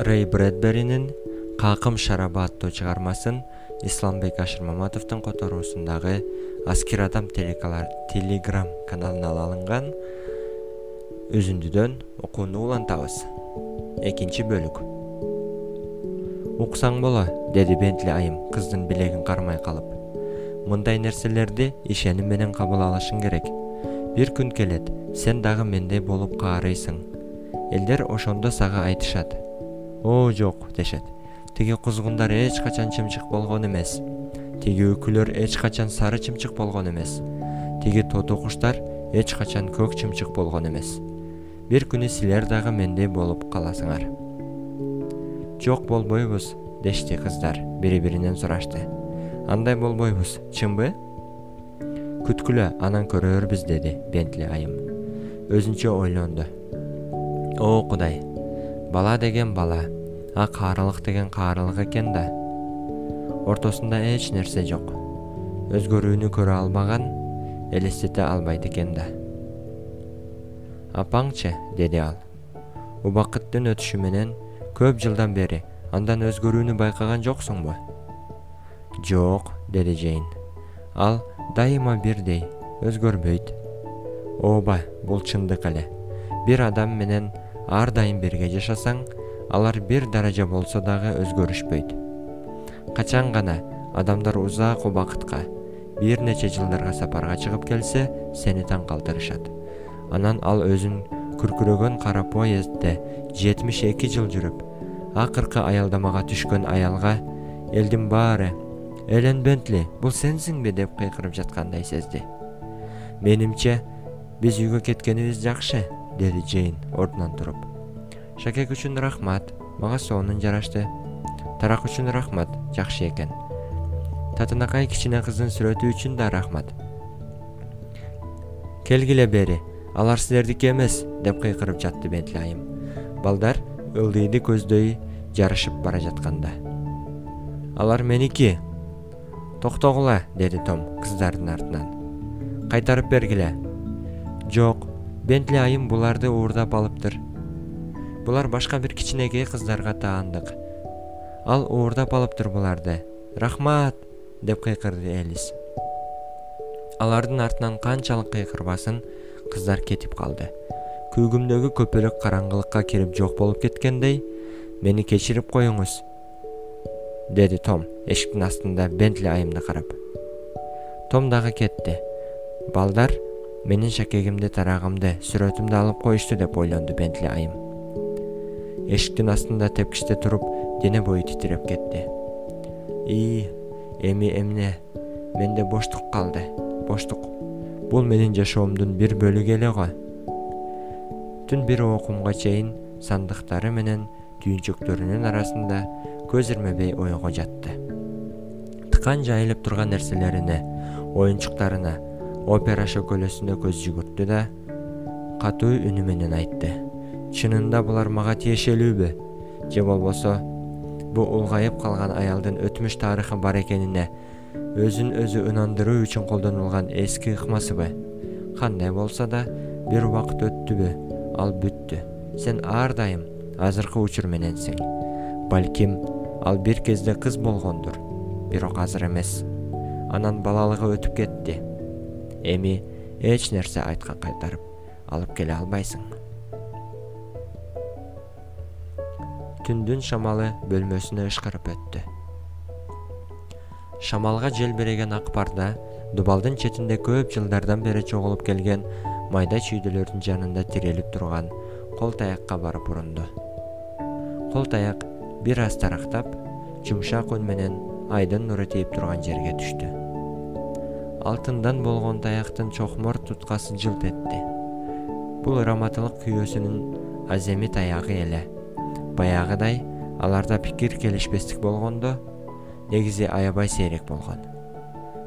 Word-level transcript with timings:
рэй 0.00 0.24
брэдберинин 0.24 1.10
какым 1.60 1.98
шараба 2.00 2.46
аттуу 2.48 2.70
чыгармасын 2.72 3.42
исламбек 3.84 4.38
ашырмаматовдун 4.40 5.20
которуусундагы 5.20 6.14
аскер 6.66 7.02
адам 7.04 7.26
телеграм 7.28 8.68
каналынан 8.88 9.36
алынган 9.42 9.90
үзүндүдөн 11.36 11.98
окууну 12.24 12.62
улантабыз. 12.64 13.18
Экинчи 14.00 14.46
бөлүк. 14.48 14.80
Уксаң 16.64 17.02
боло 17.04 17.26
деди 17.52 17.76
бентли 17.76 18.08
айым 18.14 18.40
кыздын 18.56 18.88
билегин 18.88 19.20
кармай 19.28 19.60
калып. 19.60 19.84
Мындай 20.64 20.96
нерселерди 20.98 21.74
ишеним 21.84 22.32
менен 22.32 22.56
кабыл 22.56 22.86
алышың 22.88 23.20
керек. 23.20 23.44
Бир 24.16 24.32
күн 24.32 24.48
келет 24.56 24.88
сен 25.12 25.44
дагы 25.44 25.68
мендей 25.68 26.00
болуп 26.00 26.40
каарыйсың. 26.40 27.04
Элдер 27.76 28.06
ошондо 28.08 28.50
сага 28.50 28.88
айтышат 28.88 29.36
о 30.04 30.30
жок 30.32 30.72
дешет. 30.76 31.02
Тиги 31.56 31.72
кузгундар 31.72 32.30
эч 32.30 32.60
качан 32.62 32.90
чымчык 32.90 33.28
болгон 33.30 33.66
эмес. 33.66 34.00
Тиги 34.62 34.88
үкүлөр 34.92 35.34
эч 35.36 35.56
качан 35.58 35.90
сары 35.90 36.18
чымчык 36.18 36.56
болгон 36.56 36.90
эмес. 36.90 37.20
Тиги 37.82 38.02
тоту 38.02 38.36
куштар 38.36 38.76
эч 39.12 39.34
качан 39.34 39.68
көк 39.68 39.94
чымчык 39.94 40.34
болгон 40.34 40.68
эмес. 40.68 40.98
Бир 41.68 41.84
күнү 41.84 42.08
силер 42.08 42.48
дагы 42.48 42.72
мендей 42.72 43.08
болуп 43.08 43.46
каласыңар 43.52 44.08
жок 45.60 45.86
болбойбуз 45.86 46.54
дешти 46.82 47.16
кыздар 47.16 47.58
бири 47.80 48.00
биринен 48.00 48.36
сурашты. 48.36 48.80
Андай 49.48 49.76
болбойбуз 49.76 50.38
чынбы 50.56 50.92
күткүлө 52.24 52.70
анан 52.80 53.06
көрөрбүз 53.10 53.66
деди 53.68 53.96
бентли 54.12 54.48
айым. 54.48 54.72
Өзүнчө 55.50 55.92
ойлонду. 55.92 56.46
О 57.60 57.82
кудай 57.90 58.22
бала 58.90 59.16
деген 59.18 59.54
бала 59.54 59.84
а 60.34 60.46
каарылык 60.46 61.02
деген 61.04 61.30
каарылык 61.30 61.78
экен 61.78 62.12
да. 62.12 62.28
Ортосунда 63.46 63.98
эч 64.14 64.30
нерсе 64.30 64.64
жок. 64.66 64.90
Өзгөрүүнү 65.70 66.30
көрө 66.34 66.56
албаган 66.56 67.06
элестете 67.72 68.22
албайт 68.22 68.66
экен 68.66 68.94
да. 68.94 69.06
Апаңчы 70.94 71.54
деди 71.78 72.02
ал. 72.02 72.18
Убакыттын 73.04 73.70
өтүшү 73.72 74.00
менен 74.02 74.34
көп 74.74 74.98
жылдан 75.02 75.34
бери 75.34 75.62
андан 75.92 76.26
өзгөрүүнү 76.26 76.74
байкаган 76.78 77.22
жоксуңбу? 77.22 77.74
Жок 79.06 79.52
деди 79.70 79.94
жейн 79.94 80.26
ал 80.94 81.22
дайыма 81.56 81.96
бирдей 82.02 82.42
өзгөрбөйт 82.82 83.54
ооба 84.42 84.80
бул 85.04 85.22
чындык 85.22 85.66
эле. 85.70 85.86
Бир 86.46 86.62
адам 86.66 86.96
менен 86.98 87.30
ар 87.70 87.90
дайым 87.94 88.20
бирге 88.20 88.50
жашасаң 88.50 89.04
алар 89.50 89.80
бир 89.80 90.06
даража 90.10 90.46
болсо 90.46 90.80
дагы 90.80 91.14
өзгөрүшпөйт 91.22 91.94
качан 92.96 93.32
гана 93.32 93.60
адамдар 93.94 94.38
узак 94.38 94.84
убакытка 94.86 95.44
бир 96.00 96.20
нече 96.20 96.48
жылдарга 96.48 96.92
сапарга 96.96 97.36
чыгып 97.36 97.66
келсе 97.68 98.06
сени 98.34 98.64
таң 98.64 98.86
калтырышат. 98.88 99.50
Анан 100.10 100.40
ал 100.42 100.62
өзүн 100.64 101.02
күркүрөгөн 101.40 102.00
кара 102.02 102.24
поездде 102.24 102.96
жетимиш 103.36 103.82
эки 103.90 104.08
жыл 104.10 104.26
жүрүп 104.32 104.64
акыркы 105.18 105.60
аялдамага 105.60 106.24
түшкөн 106.30 106.66
аялга 106.70 107.18
элдин 107.72 108.08
баары 108.08 108.50
элен 109.08 109.42
бентли 109.42 109.86
бул 110.00 110.12
сенсиңби? 110.12 110.72
деп 110.72 110.96
кыйкырып 110.98 111.34
жаткандай 111.34 111.84
сезди. 111.84 112.22
Менимче 113.20 113.80
биз 114.40 114.58
үйгө 114.58 114.80
кеткенибиз 114.80 115.42
жакшы 115.42 115.84
деди 116.20 116.44
джейн 116.44 116.76
ордунан 116.92 117.32
туруп. 117.36 117.56
Шакек 118.38 118.70
үчүн 118.70 119.00
рахмат 119.00 119.54
мага 119.80 119.98
сонун 119.98 120.40
жарашты. 120.40 120.86
Тарак 121.60 121.84
үчүн 121.88 122.12
рахмат 122.12 122.52
жакшы 122.76 123.08
экен. 123.08 123.32
Татынакай 124.36 124.86
кичине 124.86 125.22
кыздын 125.24 125.50
сүрөтү 125.50 125.90
үчүн 125.90 126.16
да 126.20 126.30
рахмат. 126.30 126.68
Келгиле 128.84 129.26
бери 129.26 129.60
алар 129.94 130.20
силердики 130.20 130.70
эмес 130.70 131.02
деп 131.24 131.40
кыйкырып 131.42 131.80
жатты 131.80 132.08
бентли 132.08 132.38
айым 132.38 132.66
балдар 133.24 133.60
ылдыйды 133.94 134.40
көздөй 134.44 134.96
жарышып 135.36 135.82
бара 135.84 136.00
жатканда 136.00 136.50
алар 137.80 138.02
меники? 138.02 138.58
Токтогула 139.60 140.20
деди 140.36 140.58
том 140.66 141.00
кыздардын 141.00 141.48
артынан. 141.48 142.68
Кайтарып 142.70 143.08
бергиле 143.10 143.54
жок 144.52 144.89
бентли 145.30 145.60
айым 145.62 145.84
буларды 145.86 146.26
уурдап 146.26 146.72
алыптыр. 146.74 147.14
Булар 148.26 148.48
башка 148.50 148.80
бир 148.82 148.96
кичинекей 148.98 149.44
кыздарга 149.46 149.92
таандык. 149.94 150.48
Ал 151.46 151.68
уурдап 151.70 152.14
алыптыр 152.14 152.48
буларды. 152.50 152.96
Рахмат! 153.36 153.94
деп 154.42 154.64
кыйкырды 154.64 155.12
элис. 155.20 155.52
Алардын 156.98 157.44
артынан 157.44 157.78
канчалык 157.78 158.32
кыйкырбасын 158.32 159.04
кыздар 159.52 159.84
кетип 159.86 160.18
калды. 160.18 160.50
Күүгүмдөгү 161.14 161.72
көпөлөк 161.78 162.18
караңгылыкка 162.24 162.82
кирип 162.82 163.14
жок 163.14 163.38
болуп 163.38 163.62
кеткендей 163.62 164.18
мени 164.82 165.06
кечирип 165.06 165.46
коюңуз! 165.54 166.00
Деди 167.30 167.62
том 167.62 167.86
эшиктин 168.06 168.42
астында 168.50 168.90
бентли 168.90 169.30
айымды 169.30 169.62
карап. 169.62 169.94
Том 171.12 171.30
дагы 171.30 171.54
кетти. 171.54 172.00
Балдар 172.74 173.14
менин 173.68 173.92
шакегимди 173.92 174.48
тарагымды 174.48 175.16
сүрөтүмдү 175.24 175.76
алып 175.76 176.00
коюшту 176.02 176.36
деп 176.40 176.56
ойлонду 176.56 176.94
бентли 176.96 177.28
айым. 177.28 177.52
Эшиктин 178.88 179.28
астында 179.28 179.68
тепкичте 179.68 180.16
туруп 180.16 180.44
дене 180.82 181.02
бою 181.02 181.22
титиреп 181.26 181.66
кетти. 181.68 182.06
Ии 183.06 183.50
эми 184.00 184.32
эмне 184.32 184.76
менде 185.34 185.64
боштук 185.64 186.10
калды 186.12 186.46
боштук. 186.88 187.20
Бул 187.90 188.02
менин 188.02 188.34
жашоомдун 188.34 188.96
бир 188.96 189.14
бөлүгү 189.20 189.56
эле 189.58 189.72
го. 189.76 189.86
Түн 191.50 191.66
бир 191.68 191.84
окумга 191.84 192.32
чейин 192.32 192.72
сандыктары 193.04 193.70
менен 193.74 194.06
түйүнчөктөрүнүн 194.40 195.26
арасында 195.28 195.84
көз 196.32 196.54
ирмебей 196.54 196.94
ойго 196.94 197.28
жатты. 197.28 197.76
Тыкан 198.90 199.24
жайылып 199.26 199.62
турган 199.64 199.92
нерселерине 199.92 200.62
оюнчуктарына 201.14 202.09
опера 202.50 202.82
шөкөлөсүнө 202.90 203.54
көз 203.62 203.78
жүгүрттү 203.84 204.24
да 204.26 204.40
катуу 205.40 205.76
үнү 205.86 206.02
менен 206.02 206.32
айтты. 206.34 206.72
Чынында 207.36 207.78
булар 207.86 208.10
мага 208.10 208.34
тиешелүүбү? 208.42 209.10
Же 209.70 209.84
болбосо 209.86 210.32
бул 211.14 211.30
улгайып 211.36 211.78
калган 211.82 212.10
аялдын 212.16 212.58
өтмүш 212.66 212.96
тарыхы 212.98 213.38
бар 213.38 213.60
экенине 213.60 214.08
өзүн 214.74 215.12
өзү 215.22 215.44
ынандыруу 215.52 216.02
үчүн 216.02 216.26
колдонулган 216.26 216.90
эски 216.90 217.36
ыкмасыбы? 217.36 217.86
Кандай 218.58 218.90
болсо 218.90 219.28
да 219.30 219.44
бир 219.86 220.10
убакыт 220.10 220.42
өттүбү 220.50 220.90
ал 221.38 221.54
бүттү. 221.54 222.02
Сен 222.34 222.64
ар 222.66 222.96
дайым 222.98 223.22
азыркы 223.62 224.02
учур 224.02 224.26
мененсиң. 224.26 224.82
Балким 225.54 226.00
ал 226.42 226.58
бир 226.58 226.82
кезде 226.82 227.14
кыз 227.14 227.38
болгондур. 227.38 227.94
Бирок 228.50 228.78
азыр 228.82 229.06
эмес. 229.06 229.44
Анан 230.10 230.42
балалыгы 230.42 230.96
өтүп 230.96 231.14
кетти 231.14 231.60
эми 232.44 232.80
эч 233.20 233.50
нерсе 233.52 233.80
айткан 233.84 234.20
кайтарып 234.20 234.64
алып 235.10 235.36
келе 235.36 235.54
албайсың 235.56 236.02
түндүн 239.70 240.00
шамалы 240.02 240.48
бөлмөсүнө 240.66 241.28
ышкырып 241.30 241.68
өттү. 241.70 242.00
Шамалга 244.02 244.48
желбиреген 244.56 245.12
ак 245.14 245.28
парда 245.34 245.68
дубалдын 246.16 246.56
четинде 246.58 246.96
көп 246.98 247.30
жылдардан 247.36 247.84
бери 247.84 248.02
чогулуп 248.02 248.42
келген 248.48 248.82
майда 249.30 249.60
чүйдөлөрдүн 249.68 250.26
жанында 250.26 250.66
тирелип 250.72 251.12
турган 251.14 251.52
кол 252.00 252.16
таякка 252.18 252.58
барып 252.58 252.90
урунду. 252.90 253.28
Кол 254.50 254.66
таяк 254.66 255.06
бир 255.46 255.62
аз 255.68 255.78
тарактап 255.78 256.34
жумшак 256.82 257.30
үн 257.30 257.46
менен 257.46 257.78
айдын 258.10 258.48
нуру 258.50 258.66
тийип 258.66 258.90
турган 258.96 259.22
жерге 259.22 259.54
түштү 259.60 260.09
алтындан 261.24 261.82
болгон 261.82 262.20
таяктын 262.20 262.70
чокмор 262.72 263.18
туткасы 263.18 263.76
жылт 263.76 264.04
этти. 264.08 264.38
Бул 265.44 265.60
ыраматылык 265.60 266.22
күйөөсүнүн 266.24 267.28
аземи 267.32 267.68
таягы 267.68 268.16
эле. 268.22 268.40
Баягыдай 269.18 269.82
аларда 270.20 270.58
пикир 270.58 270.96
келишпестик 270.96 271.60
болгондо 271.60 272.14
негизи 272.90 273.28
аябай 273.28 273.68
сейрек 273.68 274.06
болгон. 274.08 274.40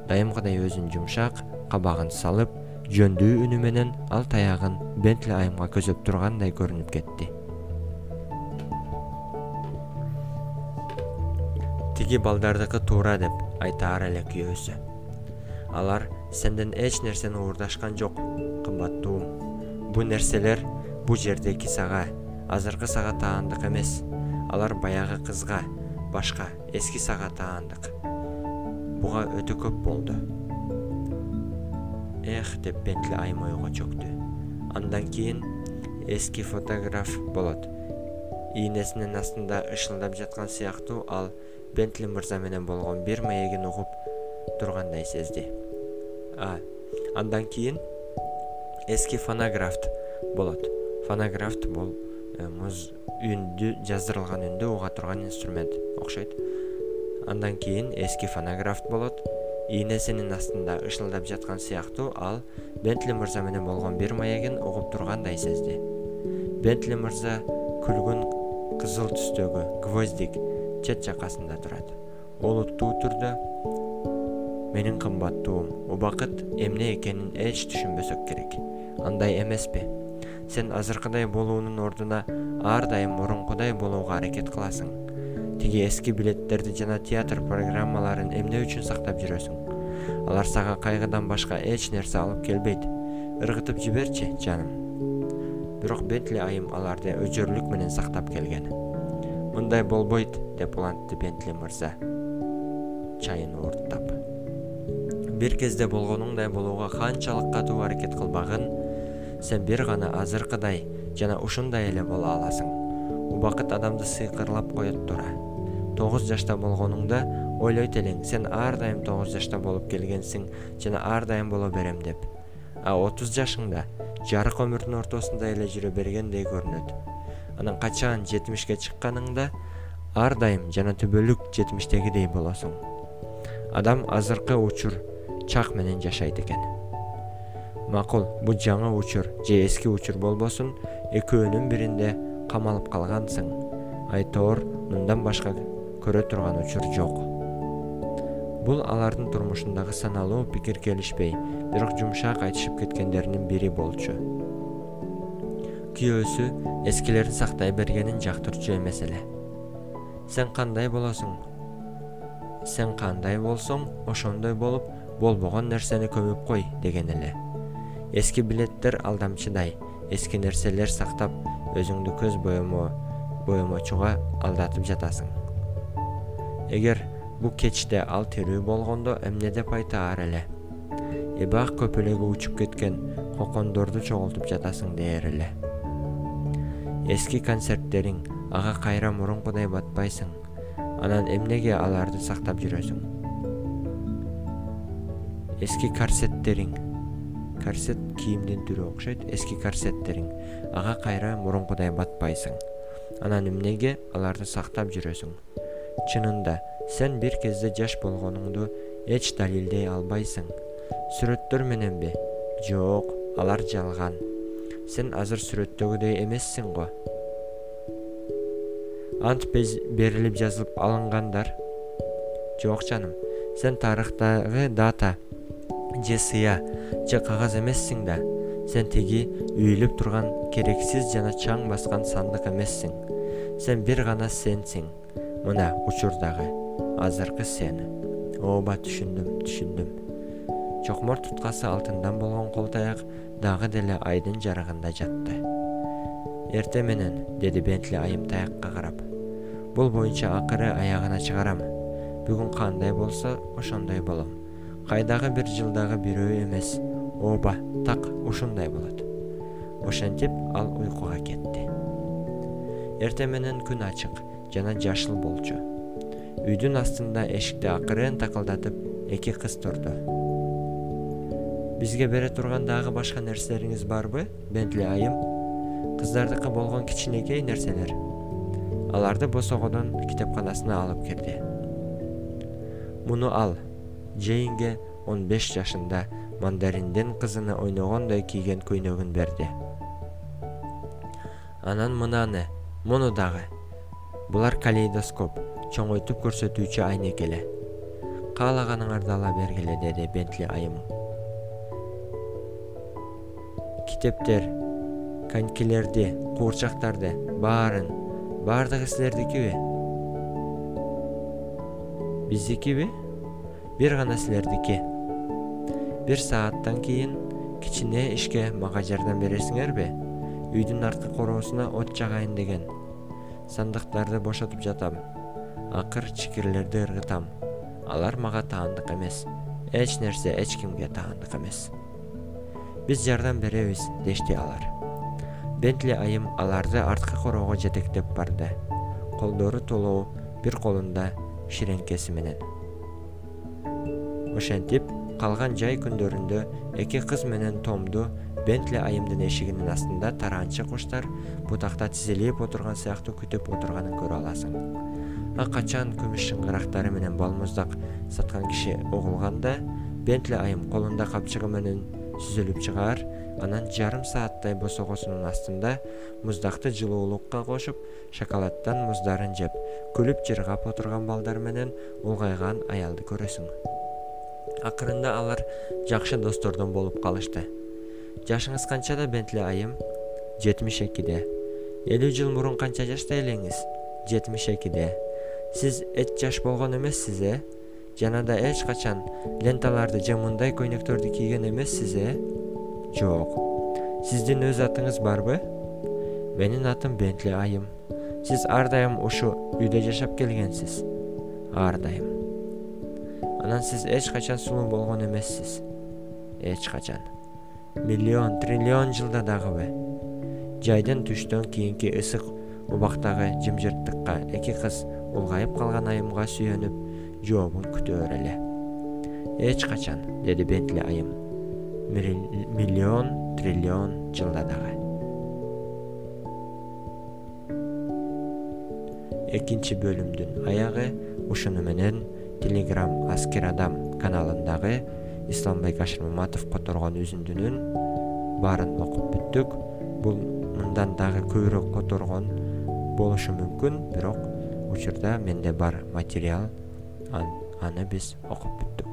Дайымкыдай 0.10 0.58
өзүн 0.66 0.90
жумшак 0.94 1.44
кабагын 1.70 2.10
салып 2.12 2.50
жөндүү 2.90 3.46
үнү 3.46 3.60
менен 3.62 3.94
ал 4.10 4.26
таягын 4.26 4.80
бентли 5.04 5.34
айымга 5.38 5.70
көзөп 5.78 6.02
тургандай 6.06 6.52
көрүнүп 6.52 6.90
кетти. 6.90 7.30
Тиги 11.94 12.18
балдардыкы 12.18 12.82
туура 12.82 13.20
деп 13.22 13.62
айтаар 13.62 14.10
эле 14.10 14.26
күйөөсү 14.34 14.93
алар 15.74 16.10
сенден 16.32 16.74
эч 16.78 17.02
нерсени 17.02 17.38
уурдашкан 17.38 17.98
жок 17.98 18.16
кымбаттуум. 18.16 19.92
Бул 19.94 20.04
нерселер 20.04 20.60
бул 21.08 21.18
жердеки 21.18 21.68
сага 21.68 22.06
азыркы 22.50 22.88
сага 22.88 23.18
таандык 23.20 23.66
эмес. 23.66 24.02
Алар 24.52 24.76
баягы 24.76 25.24
кызга 25.26 25.62
башка 26.14 26.48
эски 26.74 26.98
саат 26.98 27.38
таандык. 27.38 27.90
Буга 29.02 29.26
өтө 29.34 29.58
көп 29.58 29.80
болду. 29.84 30.14
Эх 32.24 32.56
деп 32.62 32.78
бентли 32.86 33.18
айым 33.18 33.42
ойго 33.44 33.72
чөктү. 33.74 34.08
Андан 34.78 35.10
кийин 35.10 35.42
эски 36.08 36.44
фотограф 36.44 37.10
болот. 37.34 37.66
Ийнесинин 38.56 39.18
астында 39.18 39.64
ышылдап 39.74 40.16
жаткан 40.16 40.50
сыяктуу 40.50 41.04
ал 41.10 41.32
бентли 41.76 42.06
мырза 42.06 42.38
менен 42.38 42.66
болгон 42.66 43.04
бир 43.04 43.24
маегин 43.26 43.66
угуп 43.66 43.88
тургандай 44.60 45.06
сезди 45.06 45.63
андан 47.16 47.46
кийин 47.46 47.78
эски 48.88 49.18
фонографт 49.18 49.90
болот. 50.36 50.66
Фонографт 51.08 51.68
бул 51.68 51.94
э, 52.38 52.48
муз 52.48 52.92
үндү 53.24 53.74
жаздырылган 53.88 54.44
үндү 54.48 54.68
уга 54.74 54.90
турган 54.90 55.24
инструмент 55.26 55.72
окшойт. 56.02 56.34
Андан 57.28 57.58
кийин 57.58 57.92
эски 57.94 58.28
фонографт 58.28 58.90
болот. 58.90 59.20
Ийнесинин 59.70 60.32
астында 60.36 60.76
ышылдап 60.84 61.28
жаткан 61.28 61.60
сыяктуу 61.60 62.12
ал 62.16 62.42
бентли 62.84 63.14
мырза 63.14 63.42
менен 63.42 63.64
болгон 63.66 63.98
бир 63.98 64.14
маегин 64.14 64.58
угуп 64.60 64.92
тургандай 64.92 65.38
сезди. 65.38 65.78
Бентли 66.64 66.96
мырза 67.00 67.40
күлгүн 67.86 68.26
кызыл 68.82 69.08
түстөгү 69.14 69.64
гвоздик 69.86 70.36
чет 70.84 71.06
жакасында 71.06 71.62
турат. 71.64 71.88
Олуттуу 72.44 72.92
түрдө 73.00 73.32
менин 74.74 75.00
кымбаттуум. 75.00 75.92
Убакыт 75.94 76.42
эмне 76.58 76.94
экенин 76.96 77.32
эч 77.38 77.68
түшүнбөсөк 77.70 78.26
керек. 78.28 78.58
Андай 79.06 79.42
эмеспи. 79.42 79.86
Сен 80.50 80.72
азыркыдай 80.74 81.26
болуунун 81.26 81.80
ордуна 81.80 82.24
ар 82.64 82.88
дайым 82.90 83.16
мурункудай 83.20 83.74
болууга 83.74 84.18
аракет 84.18 84.50
кыласың. 84.50 84.90
Тиги 85.62 85.86
эски 85.86 86.12
билеттерди 86.12 86.74
жана 86.76 87.00
театр 87.00 87.42
программаларын 87.42 88.34
эмне 88.34 88.64
үчүн 88.66 88.84
сактап 88.84 89.22
жүрөсүң? 89.22 89.60
Алар 90.28 90.48
сага 90.50 90.76
кайгыдан 90.82 91.28
башка 91.30 91.60
эч 91.62 91.92
нерсе 91.94 92.18
алып 92.20 92.44
келбейт. 92.48 92.84
Ыргытып 93.44 93.80
жиберчи 93.84 94.34
жаным. 94.42 95.80
Бирок 95.84 96.04
бентли 96.08 96.40
айым 96.40 96.72
аларды 96.74 97.14
өжөрлүк 97.14 97.70
менен 97.70 97.92
сактап 97.92 98.32
келген. 98.34 98.72
Мындай 99.54 99.84
болбойт 99.84 100.40
деп 100.58 100.78
улантты 100.78 101.20
бентли 101.20 101.54
мырза. 101.54 101.94
Чайын 103.24 103.56
ооруттап 103.56 104.23
бир 105.44 105.58
кезде 105.60 105.90
болгонуңдай 105.92 106.48
болууга 106.48 106.86
канчалык 106.88 107.50
катуу 107.52 107.82
аракет 107.84 108.14
кылбагын 108.16 108.62
сен 109.44 109.66
бир 109.68 109.84
гана 109.84 110.08
азыркыдай 110.22 110.86
жана 111.20 111.36
ушундай 111.44 111.90
эле 111.90 112.04
боло 112.08 112.30
аласың. 112.38 112.70
Убакыт 113.36 113.74
адамды 113.76 114.08
сыйкырлап 114.08 114.72
коет 114.72 115.02
тура 115.10 115.26
тогуз 116.00 116.30
жашта 116.30 116.56
болгонуңда 116.56 117.20
ойлойт 117.60 118.00
элең 118.00 118.24
сен 118.24 118.48
ар 118.48 118.80
дайым 118.80 119.04
тогуз 119.04 119.36
жашта 119.36 119.60
болуп 119.60 119.92
келгенсиң 119.92 120.48
жана 120.80 121.04
ар 121.12 121.28
дайым 121.28 121.52
боло 121.52 121.68
берем 121.76 122.00
деп. 122.08 122.24
А 122.86 122.96
отуз 122.96 123.36
жашыңда 123.36 123.84
жарык 124.32 124.64
өмүрдүн 124.64 125.02
ортосунда 125.04 125.52
эле 125.52 125.68
жүрө 125.68 125.92
бергендей 125.92 126.48
көрүнөт. 126.48 126.94
Анан 127.60 127.82
качан 127.84 128.24
жетимишке 128.24 128.80
чыкканыңда 128.80 129.50
ар 130.16 130.40
дайым 130.40 130.70
жана 130.72 130.96
түбөлүк 130.96 131.50
жетимиштегидей 131.52 132.32
болосуң. 132.32 132.78
Адам 133.74 134.08
азыркы 134.08 134.56
учур 134.56 135.02
чак 135.48 135.74
менен 135.76 136.02
жашайт 136.02 136.40
экен. 136.40 136.60
Макул 137.90 138.26
бул 138.42 138.56
жаңы 138.56 138.90
учур 138.98 139.28
же 139.48 139.60
эски 139.66 139.90
учур 139.92 140.18
болбосун 140.18 140.72
экөөнүн 141.14 141.68
биринде 141.70 142.14
камалып 142.50 142.90
калгансың. 142.94 143.52
Айтоор 144.14 144.64
мындан 144.90 145.24
башка 145.26 145.54
көрө 146.04 146.24
турган 146.30 146.62
учур 146.64 146.88
жок. 146.96 147.20
Бул 148.64 148.80
алардын 148.82 149.30
турмушундагы 149.32 149.94
саналуу 149.94 150.46
пикир 150.46 150.80
келишпей 150.80 151.36
бирок 151.74 151.98
жумшак 152.00 152.42
айтышып 152.42 152.80
кеткендеринин 152.80 153.48
бири 153.50 153.70
болчу. 153.70 154.16
Күйөөсү 155.94 156.48
эскилерин 156.90 157.36
сактай 157.36 157.72
бергенин 157.76 158.22
жактырчу 158.24 158.78
эмес 158.78 159.02
эле. 159.06 159.20
Сен 160.32 160.50
кандай 160.56 160.90
болосуң? 160.90 161.36
Сен 162.66 162.96
кандай 162.98 163.38
болсоң 163.38 163.84
ошондой 164.08 164.56
болуп 164.56 164.88
болбогон 165.20 165.70
нерсени 165.70 166.10
көмүп 166.12 166.46
кой 166.48 166.66
деген 166.82 167.10
эле. 167.14 167.34
Эски 168.14 168.44
билеттер 168.46 169.00
алдамчыдай 169.04 169.76
эски 170.14 170.38
нерселер 170.38 170.92
сактап 170.92 171.34
өзүңдү 171.78 172.14
көз 172.20 172.38
боемочуга 173.48 174.14
алдатып 174.46 174.86
жатасың. 174.88 175.30
Эгер 176.74 177.02
бул 177.42 177.54
кечте 177.60 178.04
ал 178.04 178.26
тирүү 178.26 178.62
болгондо 178.66 179.18
эмне 179.26 179.52
деп 179.52 179.74
айтаар 179.74 180.22
эле? 180.28 180.44
Эбак 181.42 181.74
көпөлөгү 181.82 182.30
учуп 182.36 182.60
кеткен 182.62 183.00
кокондорду 183.38 184.02
чогултуп 184.02 184.46
жатасың 184.50 184.94
дээр 185.00 185.28
эле. 185.32 185.50
Эски 187.12 187.42
концерттериң 187.44 188.22
ага 188.52 188.78
кайра 188.84 189.12
мурункудай 189.12 189.68
батпайсың. 189.68 190.30
Анан 190.78 191.28
эмнеге 191.28 191.74
аларды 191.76 192.22
сактап 192.24 192.62
жүрөсүң 192.64 193.13
эски 195.64 195.88
корсеттериң. 195.96 196.74
Корсет 197.64 198.00
кийимдин 198.20 198.66
түрү 198.68 198.90
окшойт 198.90 199.22
эски 199.32 199.56
корсеттериң. 199.64 200.26
Ага 200.76 200.98
кайра 201.06 201.30
мурункудай 201.40 201.92
батпайсың. 201.96 202.58
Анан 203.24 203.48
эмнеге? 203.48 203.94
Аларды 204.18 204.44
сактап 204.50 204.92
жүрөсүң. 204.92 205.32
Чынында 206.12 206.58
сен 206.98 207.16
бир 207.24 207.38
кезде 207.44 207.72
жаш 207.78 207.96
болгонуңду 208.04 208.68
эч 209.08 209.32
далилдей 209.38 209.88
албайсың. 209.88 210.50
Сүрөттөр 211.20 211.64
мененби. 211.70 212.12
Жок 212.68 213.14
алар 213.40 213.64
жалган. 213.72 214.20
Сен 214.92 215.14
азыр 215.16 215.40
сүрөттөгүдөй 215.40 216.20
эмессиң 216.26 216.74
го. 216.76 216.90
Ант 219.24 219.48
берилип 219.56 220.36
жазылып 220.36 220.76
алынгандар. 220.76 221.56
Жок 222.60 222.84
жаным 222.90 223.16
сен 223.62 223.78
тарыхтагы 223.78 224.68
дата 224.70 225.16
же 226.04 226.18
сыя 226.20 226.60
же 227.08 227.20
кагаз 227.20 227.56
эмессиң 227.56 228.04
да. 228.06 228.18
Сен 228.68 228.88
тиги 228.92 229.24
үйүлүп 229.54 229.96
турган 230.00 230.28
керексиз 230.54 231.12
жана 231.14 231.32
чаң 231.40 231.68
баскан 231.72 232.04
сандык 232.08 232.48
эмессиң. 232.50 232.92
Сен 233.64 233.84
бир 233.88 234.04
гана 234.04 234.30
сенсиң. 234.32 234.88
Мына 235.46 235.72
учурдагы 235.88 236.48
азыркы 237.04 237.46
сен 237.48 237.82
ооба 238.40 238.76
түшүндүм 238.84 239.42
түшүндүм. 239.44 239.90
Чокмор 240.88 241.24
туткасы 241.24 241.68
алтындан 241.68 242.20
болгон 242.20 242.52
кол 242.52 242.68
таяк 242.68 243.04
дагы 243.42 243.72
деле 243.72 243.98
айдын 244.02 244.40
жарыгында 244.44 244.92
жатты. 244.92 245.40
Эртең 246.54 246.88
менен 246.92 247.20
деди 247.40 247.64
бентли 247.64 247.98
айым 247.98 248.28
таякка 248.28 248.72
карап. 248.76 249.02
Бул 249.76 249.90
боюнча 249.90 250.36
акыры 250.38 250.72
аягына 250.72 251.20
чыгарам. 251.20 251.64
Бүгүн 252.28 252.54
кандай 252.56 252.94
болсо 252.94 253.38
ошондой 253.58 254.00
болом 254.02 254.43
кайдагы 254.90 255.30
бир 255.36 255.48
жылдагы 255.48 255.98
бирөө 256.04 256.44
эмес. 256.44 256.76
Ооба 257.24 257.56
так 257.86 258.06
ушундай 258.28 258.70
болот. 258.70 259.04
Ошентип 259.88 260.32
ал 260.56 260.72
уйкуга 260.78 261.20
кетти. 261.24 261.66
Эртең 263.04 263.34
менен 263.36 263.62
күн 263.68 263.84
ачык 263.88 264.20
жана 264.54 264.76
жашыл 264.80 265.16
болчу. 265.20 265.58
Үйдүн 266.44 266.80
астында 266.80 267.26
эшикти 267.28 267.68
акырын 267.72 268.20
такылдатып 268.20 268.76
эки 269.12 269.34
кыз 269.36 269.58
турду. 269.64 269.96
Бизге 271.80 272.08
бере 272.08 272.30
турган 272.30 272.66
дагы 272.66 272.92
башка 272.92 273.22
нерселериңиз 273.24 273.86
барбы 273.88 274.28
бентли 274.52 274.84
айым. 274.84 275.20
Кыздардыкы 276.00 276.50
болгон 276.50 276.86
кичинекей 276.86 277.42
нерселер? 277.42 277.92
Аларды 278.94 279.28
босогодон 279.28 279.96
китепканасына 280.08 280.84
алып 280.84 281.08
кирди 281.08 281.42
муну 283.08 283.30
ал 283.30 283.56
джейнге 284.18 284.78
он 285.08 285.28
беш 285.28 285.50
жашында 285.54 286.06
мандариндин 286.42 287.14
кызыны 287.20 287.56
ойногондой 287.56 288.22
кийген 288.22 288.62
көйнөгүн 288.68 289.12
берди. 289.16 289.48
Анан 291.64 291.96
мынаны 291.96 292.46
муну 292.86 293.12
дагы? 293.12 293.44
Булар 294.30 294.58
калейдоскоп 294.60 295.40
чоңойтуп 295.76 296.24
көрсөтүүчү 296.26 296.84
айнек 296.86 297.22
эле 297.22 297.44
каалаганыңарды 298.38 299.12
ала 299.14 299.30
бергиле 299.38 299.78
деди 299.82 300.08
бентли 300.14 300.48
айым. 300.50 300.80
Китептер 303.90 304.48
конькилерди 305.32 306.10
куурчактарды 306.38 307.14
баарын 307.44 307.88
баардыгы 308.48 308.88
силердикиби 308.88 309.54
биздикиби 312.30 312.90
бир 313.80 313.96
гана 313.96 314.18
силердики. 314.18 314.82
Бир 316.06 316.20
сааттан 316.20 316.82
кийин 316.82 317.16
кичине 317.62 318.14
ишке 318.14 318.52
мага 318.54 318.84
жардам 318.86 319.18
бересиңерби? 319.24 319.88
Үйдүн 320.54 320.86
арткы 320.86 321.10
короосуна 321.16 321.66
от 321.74 321.96
жагайын 321.98 322.36
деген. 322.36 322.68
Сандыктарды 323.50 324.20
бошотуп 324.20 324.62
жатам. 324.62 325.00
Акыр 325.74 326.12
чикирлерди 326.14 326.84
ыргытам. 326.84 327.26
Алар 327.88 328.18
мага 328.18 328.44
таандык 328.44 328.92
эмес. 328.92 329.26
Эч 329.74 329.98
нерсе 330.00 330.36
эч 330.38 330.56
кимге 330.62 330.88
таандык 330.88 331.34
эмес. 331.34 331.72
Биз 332.88 333.04
жардам 333.04 333.40
беребиз 333.40 333.82
дешти 334.06 334.34
алар. 334.34 334.62
Бентли 335.58 335.98
айым 335.98 336.30
аларды 336.38 336.78
арткы 336.78 337.18
короого 337.24 337.58
жетектеп 337.58 338.06
барды. 338.16 338.54
Колдору 339.20 339.62
толуу 339.62 340.08
бир 340.44 340.60
колунда 340.60 341.12
ширеңкеси 341.50 342.12
менен 342.12 342.53
ошентип 344.38 344.90
калган 345.22 345.58
жай 345.60 345.78
күндөрүндө 345.82 346.44
эки 346.84 347.02
кыз 347.08 347.24
менен 347.30 347.62
томду 347.66 348.08
бентли 348.48 348.80
айымдын 348.82 349.22
эшигинин 349.28 349.70
астында 349.72 350.12
тараанчы 350.20 350.66
куштар 350.68 351.08
бутакта 351.50 351.88
тизилип 351.94 352.42
отурган 352.44 352.76
сыяктуу 352.76 353.16
күтүп 353.22 353.50
отурганын 353.56 353.96
көрө 354.00 354.20
аласың. 354.20 354.58
Ак 355.40 355.54
качан 355.56 355.96
күмүш 355.98 356.30
чыңгырактары 356.32 356.92
менен 356.94 357.18
балмуздак 357.18 357.74
саткан 358.12 358.46
киши 358.52 358.76
угулганда 358.92 359.58
бентли 360.06 360.36
айым 360.38 360.68
колунда 360.70 361.08
капчыгы 361.10 361.50
менен 361.50 361.82
сүзүлүп 362.20 362.60
чыгаар 362.66 363.02
анан 363.42 363.70
жарым 363.74 364.04
сааттай 364.06 364.54
босогосунун 364.60 365.26
астында 365.26 365.78
муздакты 366.24 366.70
жылуулукка 366.70 367.44
кошуп 367.48 367.80
шоколаддан 368.14 368.86
муздарын 368.90 369.34
жеп 369.40 369.56
күлүп 369.98 370.26
жыргап 370.28 370.68
отурган 370.70 371.08
балдар 371.10 371.42
менен 371.42 371.74
улгайган 372.04 372.62
аялды 372.70 373.08
көрөсүң 373.10 373.73
акырында 374.64 375.14
алар 375.18 375.44
жакшы 375.90 376.18
достордон 376.18 376.72
болуп 376.74 377.02
калышты. 377.04 377.44
Жашыңыз 378.28 378.68
канчада 378.70 379.08
бентли 379.08 379.42
айым? 379.44 379.74
Жетимиш 380.44 380.82
экиде. 380.86 381.24
Элүү 381.92 382.12
жыл 382.16 382.32
мурун 382.32 382.56
канча 382.60 382.86
жашта 382.88 383.18
элеңиз? 383.20 383.58
Жетимиш 384.10 384.48
экиде. 384.54 384.94
Сиз 385.56 385.82
эч 385.96 386.16
жаш 386.22 386.42
болгон 386.44 386.78
эмессиз 386.78 387.22
э? 387.22 387.42
Жана 388.00 388.24
да 388.24 388.38
эч 388.40 388.64
качан 388.66 389.04
ленталарды 389.42 390.00
же 390.00 390.16
мындай 390.18 390.54
көйнөктөрдү 390.56 391.12
кийген 391.14 391.50
эмессиз 391.50 391.96
э? 391.96 392.16
Жок. 393.00 393.36
Сиздин 394.10 394.48
өз 394.48 394.64
атыңыз 394.64 395.02
барбы? 395.04 395.38
Менин 396.40 396.66
атым 396.66 396.98
бентли 396.98 397.36
айым. 397.36 397.68
Сиз 398.24 398.48
ар 398.48 398.72
дайым 398.72 398.98
ушу 399.04 399.36
үйдө 399.60 399.84
жашап 399.84 400.18
келгенсиз. 400.18 400.82
Ар 401.54 401.78
дайым 401.78 402.13
анан 403.44 403.62
сиз 403.62 403.86
эч 403.86 404.10
качан 404.12 404.38
сулуу 404.38 404.68
болгон 404.68 405.06
эмессиз. 405.06 405.62
Эч 406.42 406.70
качан. 406.70 407.02
Миллион 407.76 408.40
триллион 408.40 408.94
жылда 408.94 409.22
дагыбы 409.22 409.68
жайдын 410.64 411.04
түштөн 411.04 411.50
кийинки 411.52 411.90
ысык 411.92 412.24
убактагы 412.72 413.34
жымжырттыкка 413.44 414.22
эки 414.32 414.54
кыз 414.62 414.84
улгайып 415.12 415.58
калган 415.58 415.90
айымга 415.92 416.24
сүйөнүп 416.24 417.26
жообун 417.28 417.68
күтөөр 417.74 418.14
эле. 418.16 418.38
Эч 419.44 419.66
качан 419.68 420.24
деди 420.24 420.46
бентли 420.48 420.80
айым. 420.80 421.12
Миллион 421.92 423.36
триллион 423.36 424.14
жылда 424.16 424.46
дагы. 424.48 424.72
Экинчи 429.34 429.76
бөлүмдүн 429.76 430.48
аягы 430.48 430.92
ушуну 431.28 431.64
менен 431.66 432.04
телеграм 432.44 433.08
аскер 433.12 433.46
адам 433.48 433.78
каналындагы 434.02 434.82
исламбек 435.32 435.80
ашырмаматов 435.86 436.44
которгон 436.52 437.00
үзүндүнүн 437.00 437.60
баарын 438.44 438.76
окуп 438.84 439.14
бүттүк. 439.16 439.56
Бул 440.04 440.20
мындан 440.58 440.98
дагы 441.00 441.24
көбүрөөк 441.32 441.72
которгон 441.78 442.28
болушу 443.00 443.32
мүмкүн 443.38 443.80
бирок 443.96 444.20
учурда 444.76 445.18
менде 445.24 445.54
бар 445.54 445.80
материал 445.94 446.50
аны 447.14 447.88
биз 447.90 448.16
окуп 448.30 448.60
бүттүк 448.60 448.93